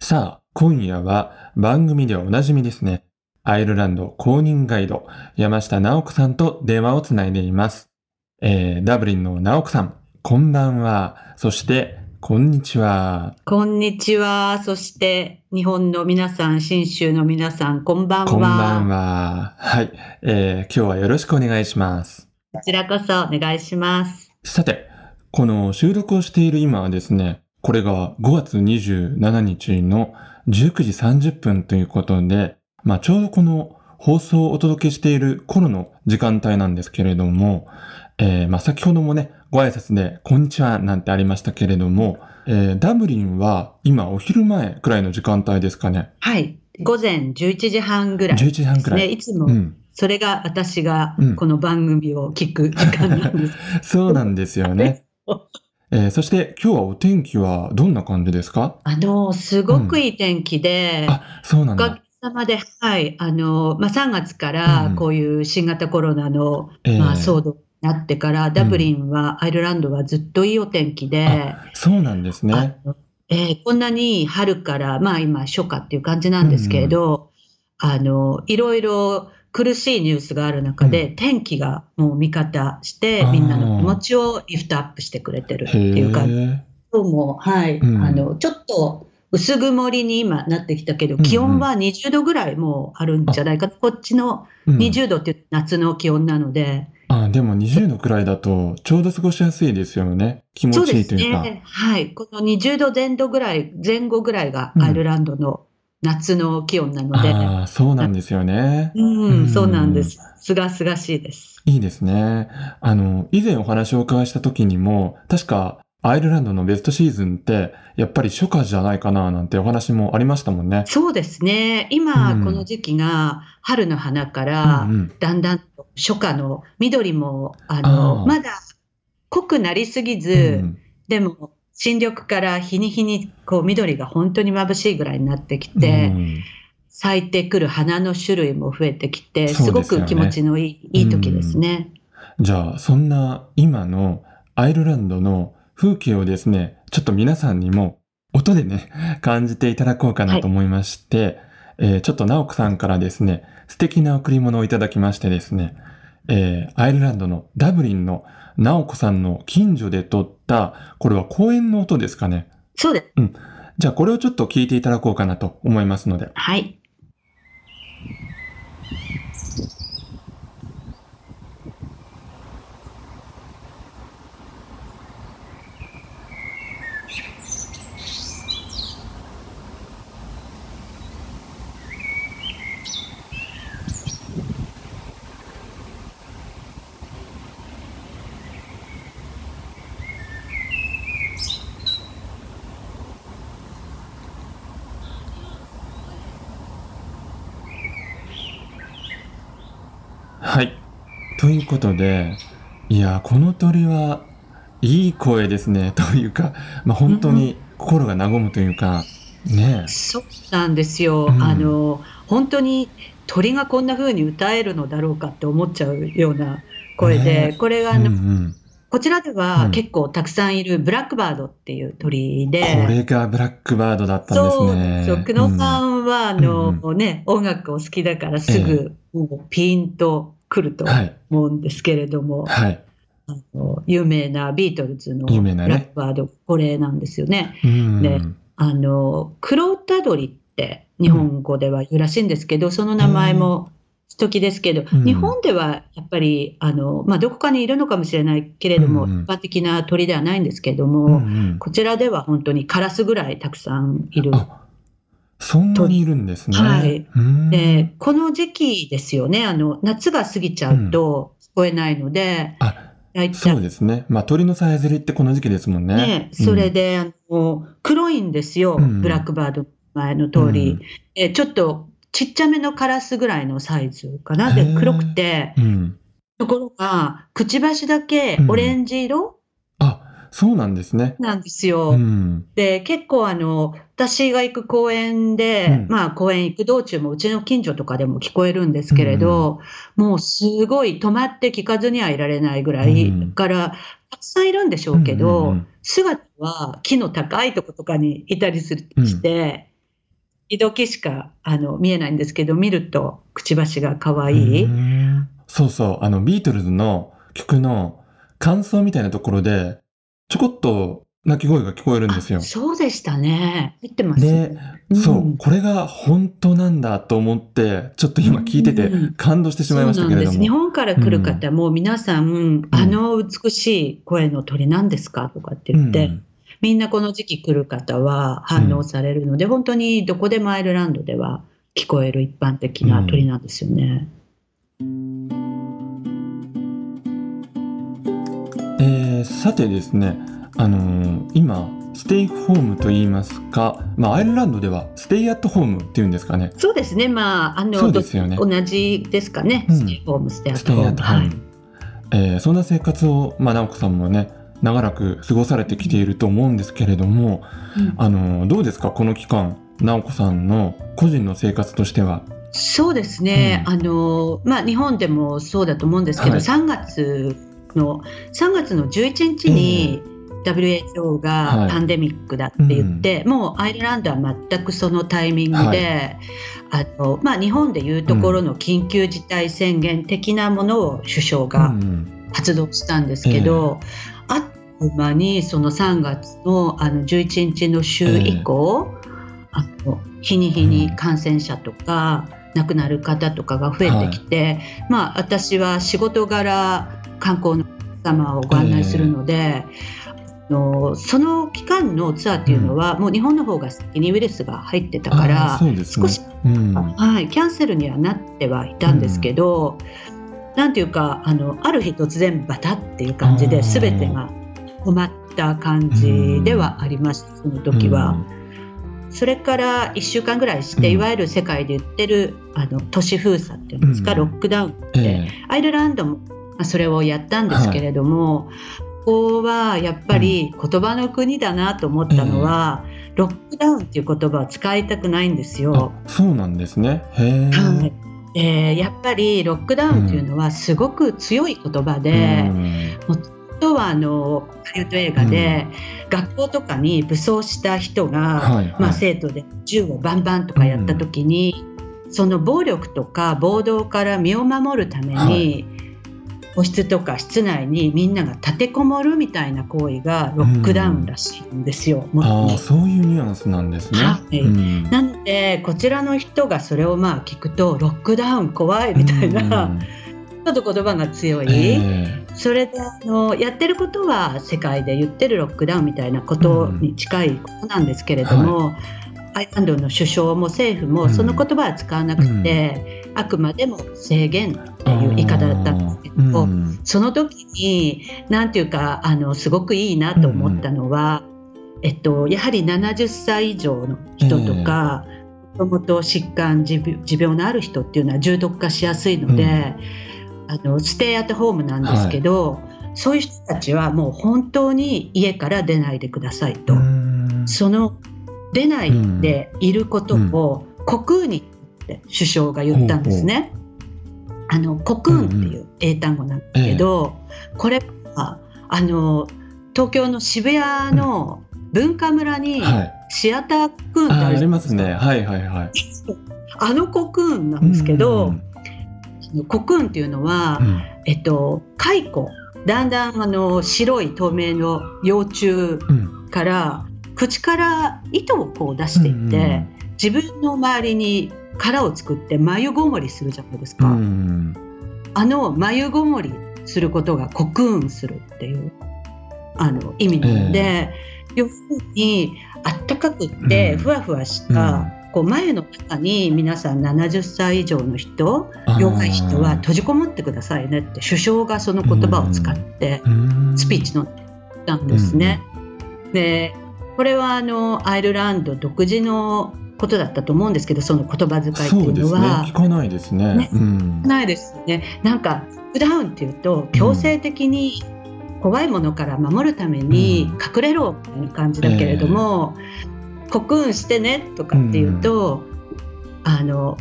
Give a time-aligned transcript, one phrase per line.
[0.00, 3.04] さあ、今夜は番組ではおなじみですね。
[3.42, 5.06] アイルランド公認ガイド、
[5.36, 7.90] 山下直子さんと電話をつないでいます。
[8.40, 11.34] えー、ダブリンの直子さん、こんばんは。
[11.36, 13.36] そして、こんにちは。
[13.44, 14.62] こんにちは。
[14.64, 18.26] そして、日本の皆さん、信州の皆さん、こんばんは。
[18.26, 19.54] こんばんは。
[19.58, 19.92] はい。
[20.22, 22.28] えー、今日はよろしくお願いします。
[22.52, 24.32] こちらこそお願いします。
[24.44, 24.93] さて、
[25.36, 30.14] この収録をしている今はですね、これが5月27日の
[30.46, 37.66] 19時30分ということで、まあちょうどこの放送をお届けしている頃の時間帯なんですけれども、
[38.16, 46.12] えー、まあ先ほどもね、ご挨拶で、こんにちはなんてありましたけれども、えー、ダブリンは今お昼前くらいの時間帯ですかね。
[46.20, 46.60] はい。
[46.80, 48.46] 午前11時半ぐらいね。
[48.46, 49.12] 11時半くらい。
[49.12, 49.76] いつも、うん。
[49.94, 53.54] それが私がうんこの番組を聞く時間なんです。
[53.82, 55.03] そうなんですよね。
[55.90, 58.80] えー、そして今日はお天気はどんな感じですか？
[58.84, 61.84] あの、すごくいい天気で、あ、そうなんだ。
[61.86, 62.00] おかげ。
[62.22, 64.96] さまで、はい、あの、まあ、3月からうん。
[64.96, 66.98] こういう新型コロナの、えー。
[66.98, 72.78] まあ、騒動になってから、ダブリンは、アイルランドはずっといいお天気で、そうなんですね。
[73.28, 77.30] えーこんなに春から、まあ今初夏っていう感じなんですけれど、
[77.78, 86.64] あの、いろいろ苦しいニュースがある中で、天気がもう味方してみんなの気持ちをリフトアップしてくれてるってへいうか、え。
[86.92, 93.68] 今日も、はい、うんあの、ちょっと薄曇りに今なってきたけど、気温は20度ぐらいもうあるんじゃないか。
[93.68, 100.42] こっちのうん20度っていう夏の気温なので、あ、でも20度くらいだとちょうど過ごしやすいですよね。
[100.54, 101.42] 気持ちいいというか。
[101.42, 101.62] ね。
[101.64, 102.12] はい。
[102.12, 105.66] この20度前後ぐらい、前後ぐらいがアイルランドの
[106.04, 108.92] 夏の気温なので、ああ、そうなんですよね。
[108.94, 110.18] うん、うんそうなんです。
[110.36, 111.62] すがすがしいです。
[111.64, 112.48] いいですね。
[112.80, 120.84] あの、以前お話をお伺いした時にも、確かアイルランドのベストシーズンって、やっぱり初夏じゃないかななんてお話もありましたもんね。
[120.86, 121.88] そうですね。
[121.90, 124.86] 今、うんこの時期が春の花から、
[125.18, 128.50] だんだんと初夏の緑も、あの、まだ
[129.30, 130.78] 濃くなりすぎず、うん
[131.08, 136.44] でも、新緑から日に日にこう緑が本当に眩しいぐらいになってきて、うん。
[136.96, 141.92] 咲いてくる花の種類も増えてきて、すごく気持ちのいい、いい時ですね。
[142.38, 144.22] じゃあ、そんな今の
[144.54, 147.98] アイルランドの風景をですね、ちょっと皆さんにも
[148.32, 148.88] 音でね、
[149.22, 151.38] 感じていただこうかなと思いまして、
[151.78, 155.74] えーちょっと直子さんからですね、素敵な贈り物をいただきましてですね、
[156.28, 158.24] えーアイルランドのダブリンの
[158.56, 162.48] 直子さんの近所で撮った、これは公園の音ですかね？
[162.76, 163.22] そうです。
[163.78, 166.26] じゃあこれをちょっと聞いていただこうかなと思いますので。
[166.26, 166.34] はい。
[166.34, 166.78] はい。
[201.44, 202.38] ということで、
[202.88, 204.22] いや、この鳥は
[204.80, 205.92] いい声ですね。
[205.94, 206.54] というか、
[206.86, 209.04] まあ、本当に心が和むというか、
[209.44, 211.26] ねそうなんですよ。
[211.26, 212.88] うんあの、本当に
[213.26, 216.62] 鳥がこんな風に歌えるのだろうかって思っちゃうような
[216.96, 218.54] 声で、ねうんうこれがあの、ん。
[218.88, 225.04] こちらでうんは結構たくさんいるブラックバードっていう鳥で、これがブラックバードだったんですね。
[225.06, 228.92] そう、久野さんは、あの、うんね、音楽を好きだからすぐ、
[229.50, 231.16] ピンとくるとはい。
[231.30, 232.80] 思うんですけれども、はい。
[233.26, 237.58] あの有名なビートルズのラックバード、これなんですよね。
[237.64, 238.02] うん。
[238.02, 238.20] ね
[238.56, 243.70] あの、クロウタドリって日本語では言うらしいんですけど、その名前も
[244.08, 251.16] 素敵ですけど、うん日本ではやっぱり、あの、まあ、どこかにいるのかもしれないけれども、うんうん一般的な鳥ではないんですけれども、うんう
[251.54, 254.32] んこちらでは本当にカラスぐらいたくさんいる。
[255.38, 256.56] あ、そんなにいるんですね。
[256.56, 264.06] はいうんで、この時期ですよね、あの、夏が過ぎちゃうと聞こえないので、あ、大そう体ですね。
[264.08, 265.94] まあ、鳥のさえずりってこの時期ですもんね。
[265.94, 270.70] ね、それで、あの、黒いんですよ、うんブラックバードの前の通り。
[270.72, 270.80] うん
[271.16, 274.54] えちょっとちっちゃめのカラスぐらいのサイズかな。
[274.54, 275.98] で、黒くて、うん。
[276.38, 279.43] ところが、くちばしだけオレンジ色あ、
[280.36, 281.14] そうなんですね。
[281.20, 281.90] なんですよ。
[281.90, 282.44] うん。
[282.56, 289.60] で、結構あの、私が行く公園で、うんまあ公園行く道中もうちの近所とかでも聞こえるんですけれど、
[289.94, 293.76] もうすごい止まって聞かずにはいられないぐらい、うんから
[294.10, 299.70] たくさんいるんでしょうけど、うんうんうん姿は木の高いとことかにいたりするうんして、
[300.48, 304.68] 時々しかあの見えないんですけど、見るとくちばしが可愛い。
[305.46, 308.02] そうそう、あの、ビートルズの曲の
[308.38, 309.83] 感想みたいなところで、
[310.28, 312.42] ちょこっと鳴き声が聞こえるんですよあ。
[312.42, 313.78] そうでしたね。
[313.82, 314.22] 言ってます。
[314.22, 314.56] で、
[314.90, 320.42] うんそう、これが本当なんだと思って、ちょっと今聞いててうん感動してしまいましたけれどそうなんです。
[320.42, 320.58] 日も。
[320.58, 326.24] 本から来る方も皆さん、あの美しい声の鳥なんですかとかって言って、うん
[326.60, 331.42] みんなこの時期来る方は反応されるので、本当にどこでもアイルランドでは
[331.74, 334.08] 聞こえる一般的な鳥なんですよね。
[338.84, 340.18] えーさてですね、
[340.56, 346.52] あのー今、ステイホームと言いますか、まあ、アイルランドでは stay at home っていうんですかね。
[346.58, 347.08] そうですね。
[347.08, 349.66] まあ、あの、そうですよねど同じですかね。
[349.68, 351.00] うんステイホーム、 stay at home。
[351.00, 351.30] はい。
[352.12, 354.28] えーそんな生活を、まあ、直子さんもね、
[354.60, 357.42] 長らく過ごされてきていると思うんですけれども、
[357.76, 362.22] うんあのーどうですか、この期間、直子さんの個人の生活としては。
[362.52, 363.64] そうですね。
[363.66, 370.02] うんあの、まあ、日本でもそうだと思うんですけど、はい3月の、3月の11日に、
[370.44, 371.20] WHO はい。
[371.20, 376.16] がパンデミックだって言って、もうアイルランドは全くそのタイミングで、
[376.70, 382.28] あのまあ、日本でいうところの緊急事態宣言的なものを首相うがん。
[382.32, 383.80] 発動したんですけど、
[384.28, 384.42] あっ
[384.80, 388.92] という間にその3月のあの11日の週以降、
[389.52, 397.64] あの日に日に感染者とか、亡くなる方とかが増えてきて、まあ、私は仕事柄観光の
[398.02, 399.64] 様をご案内するので、
[400.50, 405.84] あのその期間のツアーっていうのは、もう日本の方が先にウイルスが入ってたからね。
[405.86, 406.74] 少しうん。
[406.74, 409.78] はい、キャンセルにはなってはいたんですけど、
[410.54, 414.28] なんていうかあのある日突然バタっていう感じで全てが
[414.84, 418.16] 止まった感じではありました、その時は。
[419.08, 420.92] それから1週間ぐらいして、うん。
[420.92, 424.18] いわゆる世界で言ってるあの都市封鎖っていうんですか、うん。
[424.18, 428.48] ロックダウンって、えアイルランドもまあそれをやったんですけれども、
[429.04, 432.84] ここはやっぱり言葉の国だなと思ったのは、
[433.16, 435.92] ロックダウンっていう言葉を使いたくないんですえよ。
[436.06, 437.04] あそうなんですね。
[437.12, 437.50] へえ。
[437.50, 437.92] はい。
[438.36, 442.50] えーやっぱりロックダウンっていうのはすごく強い言葉で、
[443.60, 445.66] とはあのハリウッド映画で、
[446.10, 448.76] 学校とかに武装した人が、はいはい。
[448.78, 451.64] まあ、生徒で銃をバンバンとかやった時に、
[452.10, 455.83] その暴力とか暴動から身を守るために、はい
[456.54, 462.08] 個室とか室内にみんなが立てこもるみたいな行為がロックダウンらしいんですよ。
[462.12, 463.98] もっとああそういうニュアンスなんですね。
[463.98, 464.40] はい。
[464.40, 464.82] うん。
[464.90, 469.80] なのでこちらの人がそれをまあ聞くとロックダウン怖いみたいな、うん。
[469.80, 471.46] ちょっと言葉が強い。
[471.50, 478.76] えそれであのやってることは世界で言ってるロックダウンみたいなことに近いことなんですけれども、
[479.34, 486.80] アイルランドの首相も政府もその言葉は使わなくて、あくまでも制限っていう言い方だったんですけど、うん。
[486.84, 491.22] その時になんていうかあのすごくいいなと思ったのは、
[491.82, 495.04] えっと、やはり70歳以上の人とか、
[495.54, 496.82] もともと疾患持
[497.18, 499.74] 病のある人っていうのは重篤化しやすいので、
[500.48, 502.60] あのステイアットホームなんですけど、
[502.94, 507.44] そういう人たちはもう本当に家から出ないでくださいと、うん。
[507.46, 507.96] その
[508.52, 511.42] 出ないでいることを国空に
[511.84, 513.52] って首相が言ったんですね。
[514.48, 517.16] あの国運っていう英単語なんですけど、
[517.56, 517.80] これ
[518.14, 518.38] は
[518.68, 519.26] あの
[519.74, 522.94] 東京の渋谷の文化村にはい。
[523.10, 524.92] シアター国運ってあるじゃないますね。
[524.92, 525.70] はいはいはい。
[526.58, 528.42] あの国運なんですけど、うん
[529.48, 530.82] 国運っていうのは、うん。
[531.06, 532.28] えっと、蚕
[532.66, 536.28] だんだんあの白い透明の幼虫うん。
[536.30, 539.68] から口から糸をこう出していって、うん。
[540.02, 544.54] 自分の周りに殻を作って繭ごもりするじゃないですか、うん。
[545.14, 546.32] あの繭ごもり
[546.66, 548.72] することがコクーンするっていう
[549.56, 550.90] あの意味なので、
[551.36, 553.78] 要するにあったかくってうん。
[553.78, 563.58] ふわふわした、こう眉の中に皆さん70歳以上の人若い人は閉じこもってくださいねって首相がその言葉を使ってうん。
[563.58, 564.08] スピーチの
[564.64, 565.42] ったんですね。
[566.12, 566.54] で
[566.96, 572.20] これはあのアイルランド独自のことだったと思うんですけどその言葉遣いってそいううですね。
[572.20, 573.34] のは聞かないですね。
[573.34, 573.50] ね。
[573.52, 574.02] うん。
[574.02, 575.00] ないですよね。
[575.02, 577.82] なんかクダウンっていうと強制的に
[578.44, 582.54] 怖いものから守るために隠れろみたいな感じだけれども、
[583.30, 585.42] 国運してねとかっていうと、
[586.24, 586.76] あの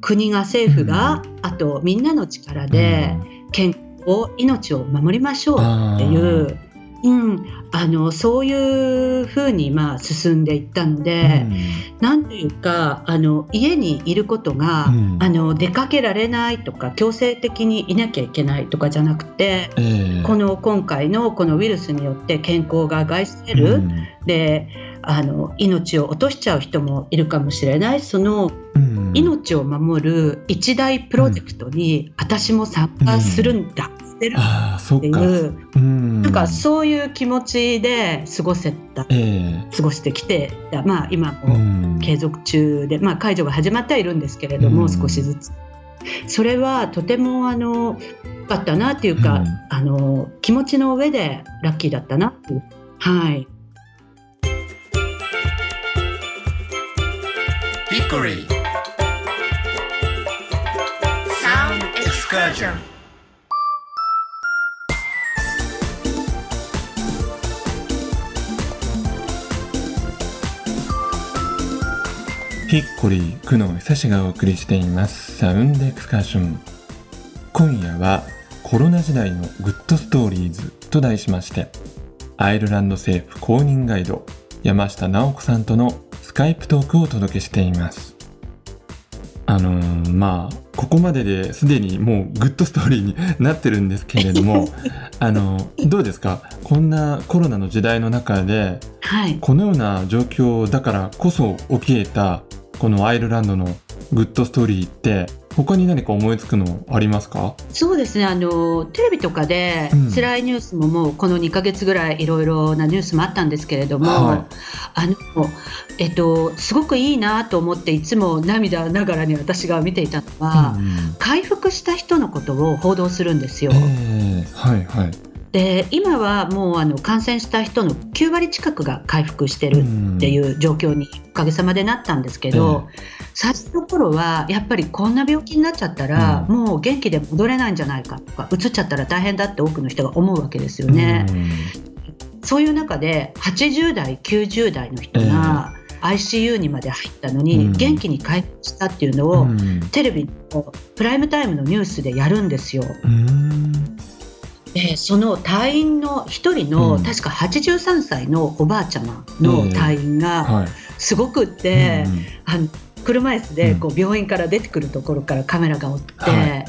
[0.00, 3.16] 国が政府が、あとみんなの力で
[3.52, 5.58] 健康命を守りましょう
[5.94, 6.58] っていう
[7.04, 11.46] うん、あのそういうふうにまあ進んでいったので、
[12.00, 15.18] なんというかあの家にいることが、うん。
[15.20, 20.22] あの出かけられないとか強制的にいなきゃいけないとかじゃなくて、ええ。
[20.22, 23.90] この今回のこのウイルスによって健康が害される、うん。
[24.26, 24.68] で
[25.02, 28.00] あの命を落としちゃう人もいるかもしれない。
[28.00, 29.10] そのうん。
[29.14, 35.58] 命を守る一大プロジェクトに私も参加するんだ、してるっていう、
[36.34, 39.76] かそういう気持ちで過ごせたええ。
[39.76, 40.52] 過ごしてきて
[40.84, 41.98] まあ今もうん。
[42.00, 44.88] 継続中で、まあ、解除が始まってはいるんですけれども、うん。
[44.88, 45.52] 少しずつ。
[46.26, 49.46] それはとてもあの良かったなっていうか、うん。
[49.70, 52.62] あの気持ちの上でラッキーだったなっていう。
[52.98, 53.48] はい。
[57.90, 58.46] Hickory.
[61.40, 62.93] Sound Excursion
[72.68, 75.36] ヒッコリー久野久志がお送りしています。
[75.36, 76.58] サウンドエクスカーション。
[77.52, 78.22] 今夜は
[78.62, 81.68] コロナ時代のグッドストーリーズと題しまして
[82.38, 84.24] アイルランド政府公認ガイド
[84.62, 88.13] 山下直子さんとのスカイプトークをお届けしています。
[89.46, 94.68] あのーまあここまでですでにもう good story になってるんですけれども
[95.20, 96.42] あのどうですか？
[96.64, 102.42] こんなコロナの時代の中ではい、このような状況だからこそ起き得た
[102.78, 103.66] このアイルランドの
[104.12, 107.54] good story って他に何か思いつくのありますか？
[107.70, 108.24] そうですね。
[108.24, 110.10] あのテレビとかでうん。
[110.14, 114.46] 辛いニュースももうこの2ヶ月ぐらいいろいろなニュースもあったんですけれども、は
[114.94, 115.14] あの
[115.98, 123.72] えっと、すごくいいなと思っていつも涙ながらに私が見ていたのは、うん回復した人のことを報道するんですよ。
[123.74, 124.46] ええ。
[124.52, 125.10] はいはい。
[125.52, 129.84] で今はもうあの感染した人の9割近くが回復してる
[130.16, 132.88] っていうう状況におかげさまでなったんですけど、
[133.34, 136.56] 最初の頃はやっぱりこんな病気になっちゃったら、うん。
[136.56, 140.94] もう元気で戻れないんじゃないかとかうつっちゃったら大変だって多くの人が思うわけですよん。
[140.94, 141.26] ね。
[142.42, 145.72] そういう中で80代90代の人が
[146.02, 147.72] ICU にまで入ったのに、うん。
[147.72, 149.48] 元気に回復したっていうのを、
[149.90, 152.84] テレビのプライムタイムのニュースでやるんですよ。
[153.02, 153.96] うん。
[154.74, 157.02] でその隊員の一人の、うん。
[157.02, 160.68] 確か83歳のおばあちゃまの隊員がはい。
[160.98, 162.26] すごくって、うん。
[162.44, 162.68] あの
[163.04, 166.64] 車椅子でこう病院から出てくるところからカメラが追って、はい。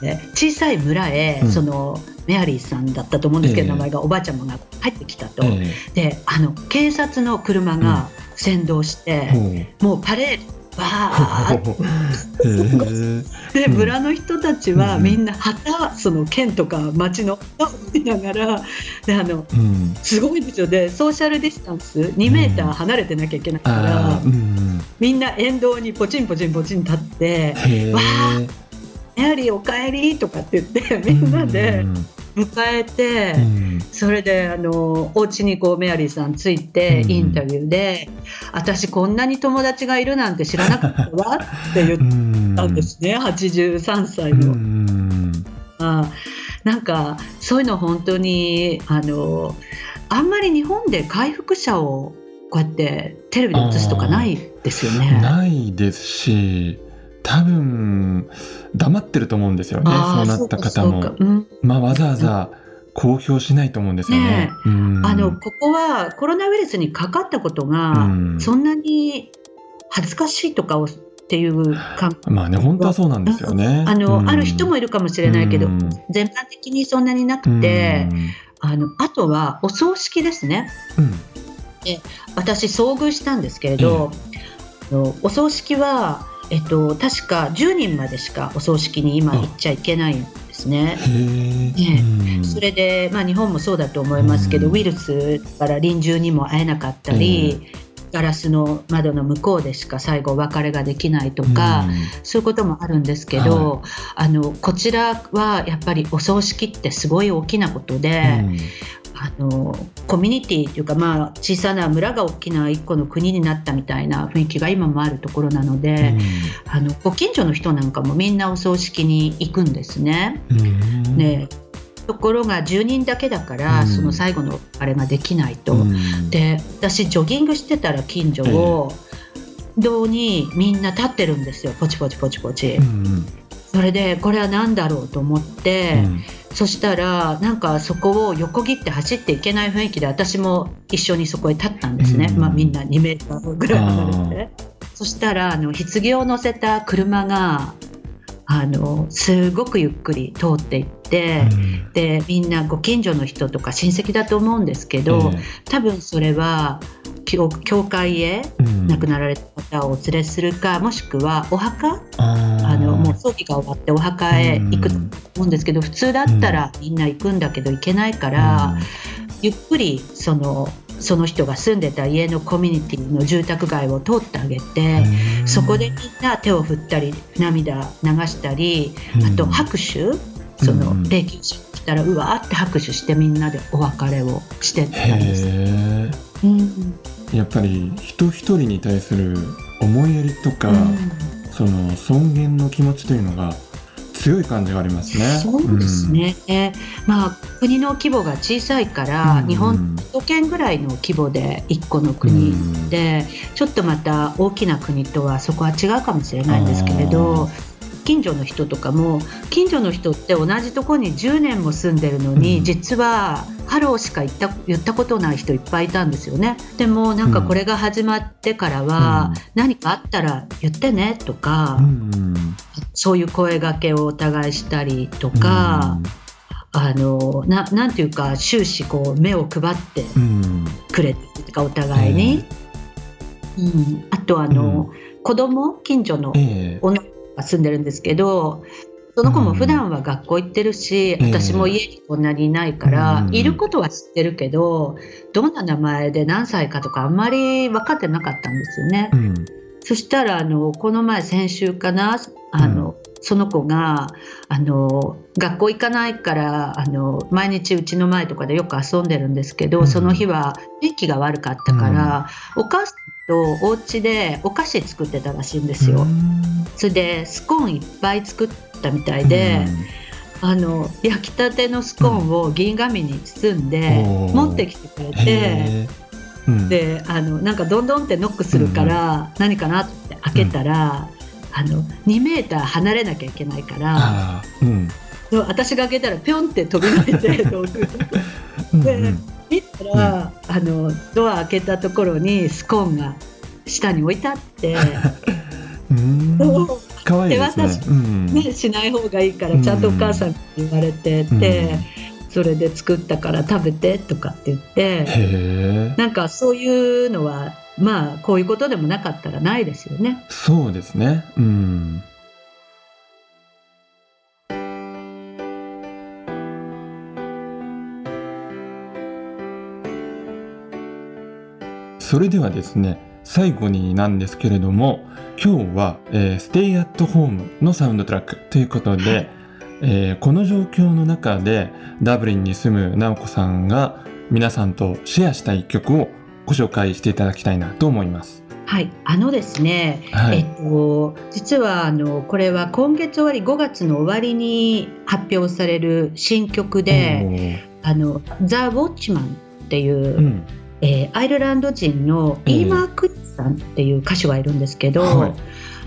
[0.00, 1.50] で小さい村へ、うん。
[1.50, 11.62] そのメアリーさんだったと思うんですけど、ええ名前がおばあちゃまが入ってきたと、えであの警察の車が先導して、もうパレードバー
[13.52, 15.02] でうん村の人たちはうん。
[15.02, 18.62] みんな旗その県とか町の旗を見ながら
[19.06, 19.94] であのうん。
[20.02, 20.66] すごいですよ。
[20.66, 24.80] ねソーシャルディスタンス2メーター離れてなきゃいけないから、ああうん。
[25.00, 27.54] みんな沿道にポチンポチンポチン立って
[27.92, 28.00] わ
[29.16, 31.84] 「メアリーおかえり」とかって言ってみんなで
[32.36, 33.32] 迎えて。
[33.36, 33.66] うん
[33.96, 38.10] それであのお家にこうメアリーさん着いてうんインタビューで
[38.52, 41.38] 「私こんなに友達がいるなんて知らなかったわ」
[41.70, 41.98] って言っ
[42.56, 44.52] たんですね、83歳うの。
[44.54, 45.32] ん
[45.78, 46.10] あ
[46.64, 49.54] なんかそういうの本当にあの
[50.10, 52.14] あんまり日本で回復者を
[52.50, 55.20] こうやってテレビで映すとかないですよね。
[55.22, 56.78] ないですし
[57.26, 58.30] 多分
[58.76, 61.02] 黙ってると思うんですよねそうなった方も。
[61.02, 61.46] そうん。
[61.60, 62.50] まあわざわざ
[62.94, 64.24] 公表しないと思うんですよね。
[64.24, 65.04] ねうん。
[65.04, 68.40] あのここはコロナウイルスにかかったことが、うん。
[68.40, 69.32] そんなに
[69.90, 70.88] 恥ずかしいとかをっ
[71.28, 73.84] ていう感まあね本当はそうなんですよね。
[73.88, 74.30] あの、うん。
[74.30, 75.90] ある人もいるかもしれないけど、うん。
[76.10, 78.30] 全般的にそんなになくて、うん。
[78.60, 80.70] あのあとはお葬式ですね。
[80.96, 81.12] うん。
[82.36, 84.12] 私遭遇したんですけれど、
[85.22, 90.96] お葬式は、えっと、確か10人までしかお葬式に今あ行っちゃいけないんですね。
[91.76, 92.02] ね。
[92.38, 92.44] うん。
[92.44, 94.74] それで、まあ、日本もそうだと思いますけど、うん。
[94.74, 97.66] ウイルスから臨終にも会えなかったり、
[98.12, 101.84] ガラスの窓の向こうでしか最後お別れができないとか、
[102.22, 103.82] そういうこともあるんですけど、
[104.14, 108.58] あのこちらはやっぱりお葬式ってすごい大きなことで、うん
[109.18, 109.74] あの
[110.06, 116.14] コミュニティというか、まあ、小さな村が大きな一個の国になったみたいな雰囲気が今もあるところなので、
[116.66, 120.42] あのご近所の人なんかもみんなお葬式に行くんですね。
[120.50, 121.16] うん。
[121.16, 121.48] ね
[122.06, 123.86] ところが10人だけだから、うん。
[123.86, 125.72] その最後のあれができないと。
[125.72, 126.30] うん。
[126.30, 128.92] で私ジョギングしてたら近所を、
[129.78, 131.72] 道にみんな立ってるんですよ。
[131.80, 132.76] ポチポチポチポチ。
[132.76, 133.26] うん。
[133.72, 136.24] それでこれは何だろうと思って、うん
[136.56, 142.40] そしたらなんかそこを横切って走っていけない雰囲気で私も一緒にそこへ立ったんですね、うん。
[142.40, 144.50] まあ、みんな2メーターぐらい離れて。
[144.94, 147.74] そしたらあの棺を乗せた車が
[148.46, 151.92] あのすごくゆっくり通っていって、うん。
[151.92, 156.80] でみんなご近所の人とか親戚だと思うんですけど、え多分それは
[157.26, 158.42] 教教会へ
[158.86, 162.00] 亡くなられた方をお連れするかもしくはお墓
[162.96, 164.96] もう葬儀が終わってお墓へ行くと
[165.36, 168.76] 思うんですけど普通だったらみんな行くんだけど行けないから、
[169.42, 170.68] ゆっくりその
[171.00, 175.04] その人が住んでた家のコミュニティの住宅街を通ってあげて、
[175.40, 175.48] うん。
[175.48, 179.24] そこでみんな手を振ったり涙流したりうん。
[179.24, 180.12] あと拍手
[180.64, 181.02] そのうん。
[181.08, 185.46] 霊柩車来たらうわーって拍手してみんなでお別れをしてったんです。
[185.46, 186.10] へ
[186.44, 186.94] うん。
[187.32, 189.36] えやっぱり人一人に対する
[189.80, 190.72] 思いやりとか、
[191.56, 193.54] その尊厳の気持ちというのが
[194.12, 195.24] 強い感じがありますね。
[195.38, 196.72] そうですね、え
[197.06, 199.46] まあ国の規模が小さいから、うん。
[199.46, 202.90] 日本首都圏ぐらいの規模で1個の国うん。
[202.90, 207.48] で、ちょっとまた大きな国とはそこは違うかもしれないんですけれど
[208.06, 209.18] 近所の人とかも
[209.50, 212.64] 近所の人って同じところに10年も住んでるのに、うん。
[212.64, 216.56] 実はハローしか言った言ったことない人いっぱいいたんですよね。
[216.78, 219.42] でもなんかこれが始まってからは、うん。
[219.56, 222.56] 何かあったら言ってねとか、うん
[222.94, 225.98] そういう声掛けをお互いしたりとか、
[226.72, 230.22] あのななんていうか終始こう目を配ってうん。
[230.22, 232.44] うんくれたりとかお互いに、
[233.58, 234.90] うん、あとあの、
[235.22, 235.74] 子供？
[235.84, 236.78] 近所のええ。
[236.80, 238.64] 女の住んでるんですけど
[239.16, 243.34] その子も普段は学校行ってるし、ええ私も家にこんなにいないから、うん。
[243.34, 244.98] いることは知ってるけど
[245.32, 249.10] どんな名前で何歳かとかあんまり分かってなかったんですよね。
[249.14, 249.34] うん。
[249.82, 252.18] そしたらあのこの前先週かな
[252.52, 254.06] あの、その子が
[254.48, 259.86] あの学校行かないからあの毎日うちの前とかでよく遊んでるんですけど、うん。
[259.88, 266.06] その日は天気が悪かったから、お母さんとお家でお菓子作ってたらしいんですよ。
[266.76, 268.48] それでスコーンいっぱい作っ
[268.80, 269.66] たみたいで、
[270.40, 275.06] あの焼きたてのスコーンを銀紙に包んで持ってきてくれ
[276.46, 276.68] うん。
[276.68, 276.68] て。
[276.68, 281.10] であのなんかどんどんってノックするから、何かなって開けたら、
[281.58, 284.42] あの2メーター離れなきゃいけないから。
[284.60, 284.88] うん。
[285.30, 287.88] そう私が開けたらぴょんって飛び降りて 道具
[288.74, 289.14] うんで
[289.50, 293.14] 見たら、あのドア開けたところにスコーンが
[293.66, 294.76] 下に置いてあって。
[295.90, 296.38] うん。
[296.38, 296.80] そう。
[297.04, 297.80] 可愛いですね。
[297.88, 301.78] うんね、しない方がいいからちゃんとお母さんに言われてて、
[302.36, 310.22] それで作ったから食べてとかって言ってなんかそういうのはまあこういうことでもなかったらないですよね。
[310.28, 311.24] そうですね。
[311.38, 312.02] うん。
[321.98, 325.00] それではですね最後になんですけれども
[325.42, 329.45] 今日は、えー、ステイアットホームのサウンドトラックということで、はい
[329.82, 331.70] えーこの状況の中で
[332.02, 336.08] ダブリンに住む直子さんが皆さんとシェアしたい曲を
[336.46, 338.42] ご紹介していただきたいなと思います。
[338.66, 340.38] はい、あのですね、はい。
[340.38, 349.24] えっと、実はあのこれは今月終わり5月の終わりに発表される新曲で「あのザ・ウォッチマン」
[349.64, 350.42] っていう、うん。
[350.80, 352.54] えーアイルランド人のええ。
[352.56, 355.32] イーマー・クリスさんっていう歌手がいるんですけど、はい。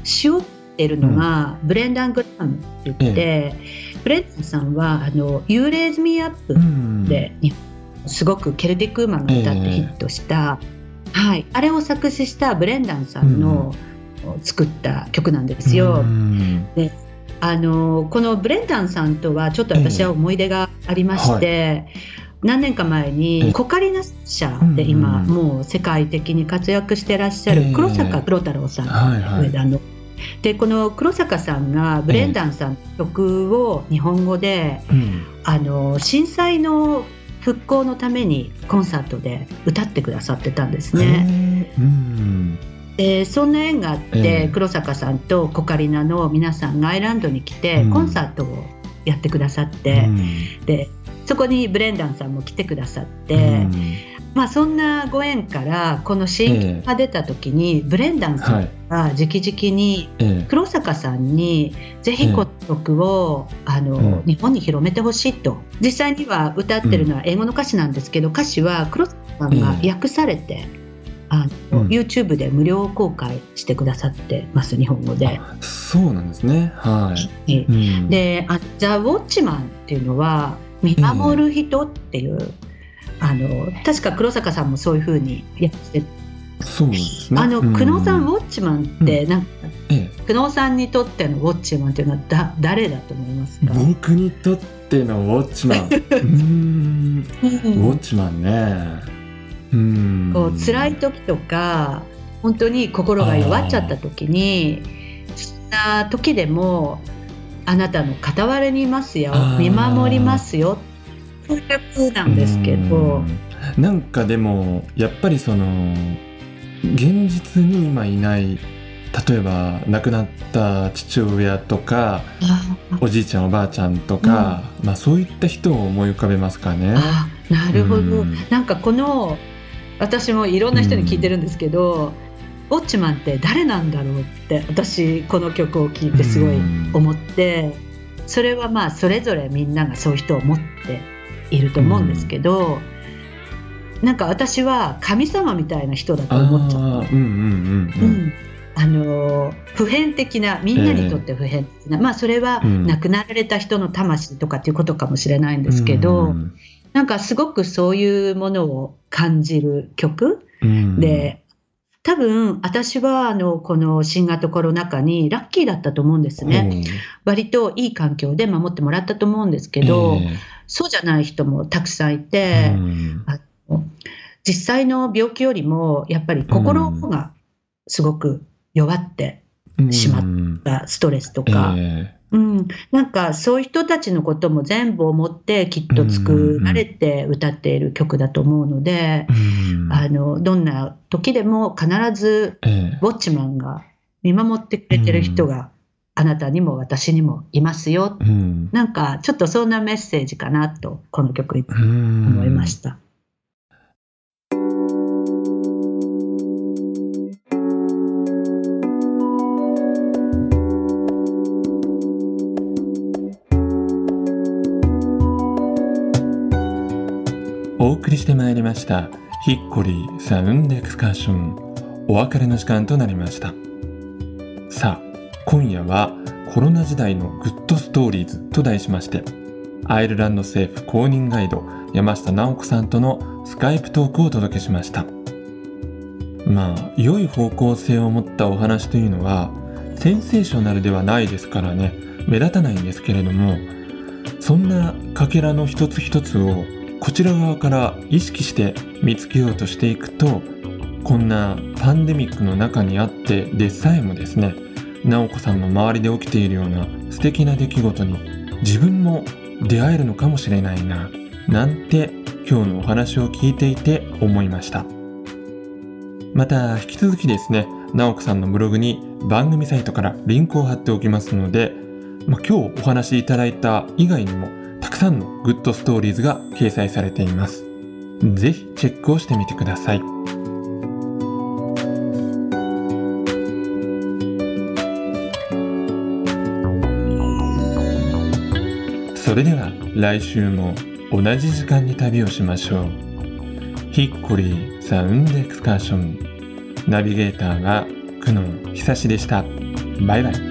[0.03, 0.41] 詩を
[0.79, 3.53] ってるのがブレンダン・グラムって言って、
[4.03, 7.03] ブレンダンさんはあの「You Raise Me Up う」ん。
[7.05, 7.59] で、日本
[8.07, 10.57] すごくケルディック・ウーマンが歌ってヒットした、
[11.11, 13.75] はい、あれを作詞したブレンダンさんの、
[14.41, 15.99] 作った曲なんですよ。
[15.99, 16.65] うん。
[17.41, 21.87] あのこのブレンダンさんとはちょっと私は思い出がありまして、
[22.41, 23.11] 何年か前ええ。
[23.11, 29.41] にコカリナ社で今、うんもう世界的に活躍してらっしゃる黒坂黒太郎さん、はいはい。
[29.47, 29.81] 上田の。
[30.41, 35.25] でこの黒坂さんがブレンダンさんの曲を日本語で、うん。
[35.43, 37.05] あの震災の
[37.41, 41.69] 復興のためにコンサートで歌ってくださってたんですね。
[41.75, 42.59] へーうん。
[42.97, 44.49] でそんな縁があって、ええ。
[44.53, 47.91] 黒坂さんとコカリナの皆さんがアイランドに来て、うん。
[47.91, 48.65] コンサートを
[49.05, 50.65] やってくださって、うん。
[50.65, 50.89] で
[51.29, 53.73] そこにブレンダンさんも来てくださって、うん。
[54.33, 58.69] まあ、そんなご縁からこの新曲が出た時に、ブレンダンさんはい。
[58.89, 60.45] が直々にええ。
[60.49, 64.23] 黒坂さんにぜひこの曲を、あのうん。
[64.25, 65.57] 日本に広めてほしいと。
[65.79, 70.67] 実際には歌ってるのは英語の歌詞なんですけど歌詞は黒坂さんが訳されて
[71.29, 71.87] あの、うん。
[71.89, 75.27] YouTube で無料公開してくださってます日本語で。
[75.27, 76.73] あそうなんですね。
[76.77, 77.13] は
[77.45, 77.65] い。
[78.09, 82.53] で「あザ・ウォッチマン」っていうのは見守る人っていう、
[83.19, 86.03] あの確か黒坂さんもそういうふうにやって
[86.61, 87.41] そうですね。
[87.41, 89.47] あのうん久能さんウォッチマンって、なんか
[89.89, 94.57] え久能さんにとってのウォッチマンっていうのはだ誰だと思いますえ、か、僕にとっ
[94.89, 95.79] てのウォッチマン。
[95.87, 97.25] うーん。
[97.41, 98.49] ウォッチマンね。
[99.71, 100.33] うーん。
[100.33, 102.03] こう辛い時とか
[102.41, 104.81] 本当に心が弱っちゃった時に
[105.35, 107.01] そんな時でも
[107.65, 109.33] あなたの傍らにいますよ。
[109.57, 110.77] 見守りますよ。
[111.47, 112.95] そういう役なんですけど。
[113.77, 113.81] うん。
[113.81, 115.93] なんかでもやっぱりその
[116.95, 118.57] 現実に今いない
[119.27, 126.93] 例えば亡くなった父親とかあおじいちゃんおばあちゃんとか、まあそういった人を思い浮かべますかね。
[126.95, 128.35] あなるほど、うん。
[128.49, 129.37] なんかこの
[129.99, 132.13] 私もいろんな人に聞いてるんですけど、
[132.69, 136.57] ウォッチマンって誰なんだろうって私この曲を聴いてすごい
[136.93, 137.75] 思って、
[138.27, 141.01] それはまあそれぞれみんながそういう人を持って
[141.49, 142.79] いると思うんですけど、
[144.01, 148.49] なんか私は神様みたいな人だとあ思っちゃった。
[148.75, 156.53] あの普遍的なみんなにとって普遍的な、まあそれはうん亡くなられた人の魂とかっていうことかもしれないんですけど、うん。
[156.93, 160.99] なんかすごくそういうものを感じる曲うん。
[160.99, 161.43] で、
[162.09, 166.83] 多分私はあのこの新型コロナ禍にラッキーだったと思うんですね。
[167.23, 173.25] 割といい環境で守ってもらったと思うんですけど、えそうじゃない人もたくさんいえて、うん。
[174.43, 177.31] 実際の病気よりもやっぱり心が
[177.85, 178.43] すごく
[178.73, 179.43] 弱って
[179.91, 189.27] しまっうんたストレスとか、えうん、なんかそういう人たちのことも全部思ってきっと作られて歌っている曲だと思うので、え
[189.73, 189.91] うん。
[189.91, 192.99] あのどんな時でも必ずええ。
[193.01, 193.83] ウォッチマンが
[194.21, 195.71] 見守ってくれてる人が
[196.13, 198.17] あなたにも私にもいますよ。
[198.19, 198.69] うん。
[198.71, 202.97] なんかちょっとそんなメッセージかなとこの曲思いました。
[217.99, 219.09] 送りしてまいりました
[219.43, 222.05] ヒッコリーサウンドエクスカーション。
[222.07, 223.53] お別れの時間となりました。
[224.69, 226.13] さあ今夜は
[226.53, 229.21] コロナ時代のグッドストーリーズと題しまして
[229.85, 231.61] アイルランド政府公認ガイド
[231.93, 235.05] 山下直子さんとのスカイプトークをお届けしました。
[236.47, 239.51] まあ良い方向性を持ったお話というのは
[239.97, 241.93] センセーショナルではないですからね。
[242.29, 243.57] 目立たないんですけれども
[244.39, 246.63] そんなかけらの一つ一つを
[246.99, 250.41] こちら側から意識して見つけようとしていくと
[251.03, 254.53] こんなパンデミックの中にあってでさえもですね
[255.03, 258.19] 直子さんの周りで起きているような素敵な出来事に
[258.61, 259.23] 自分も
[259.61, 261.09] 出会えるのかもしれないな
[261.47, 262.11] なんて
[262.49, 264.85] 今日のお話を聞いていて思いました。
[266.33, 271.73] また引き続きですね直子さんのブログに番組サイトからリンクを貼っておきますので、
[272.27, 274.47] まあ、今日お話しいただいた以外にも
[274.99, 277.63] さんのグッドストーリーズが掲載されています。
[278.33, 280.01] ぜひチェックをしてみてください。
[289.15, 290.75] それでは来週も
[291.13, 292.89] 同じ時間に旅をしましょう。
[293.93, 296.19] ヒッコリーサウンドエクスカーション
[296.89, 297.87] ナビゲーターは
[298.25, 299.45] 久野久志でした。
[300.01, 300.48] バイバイ。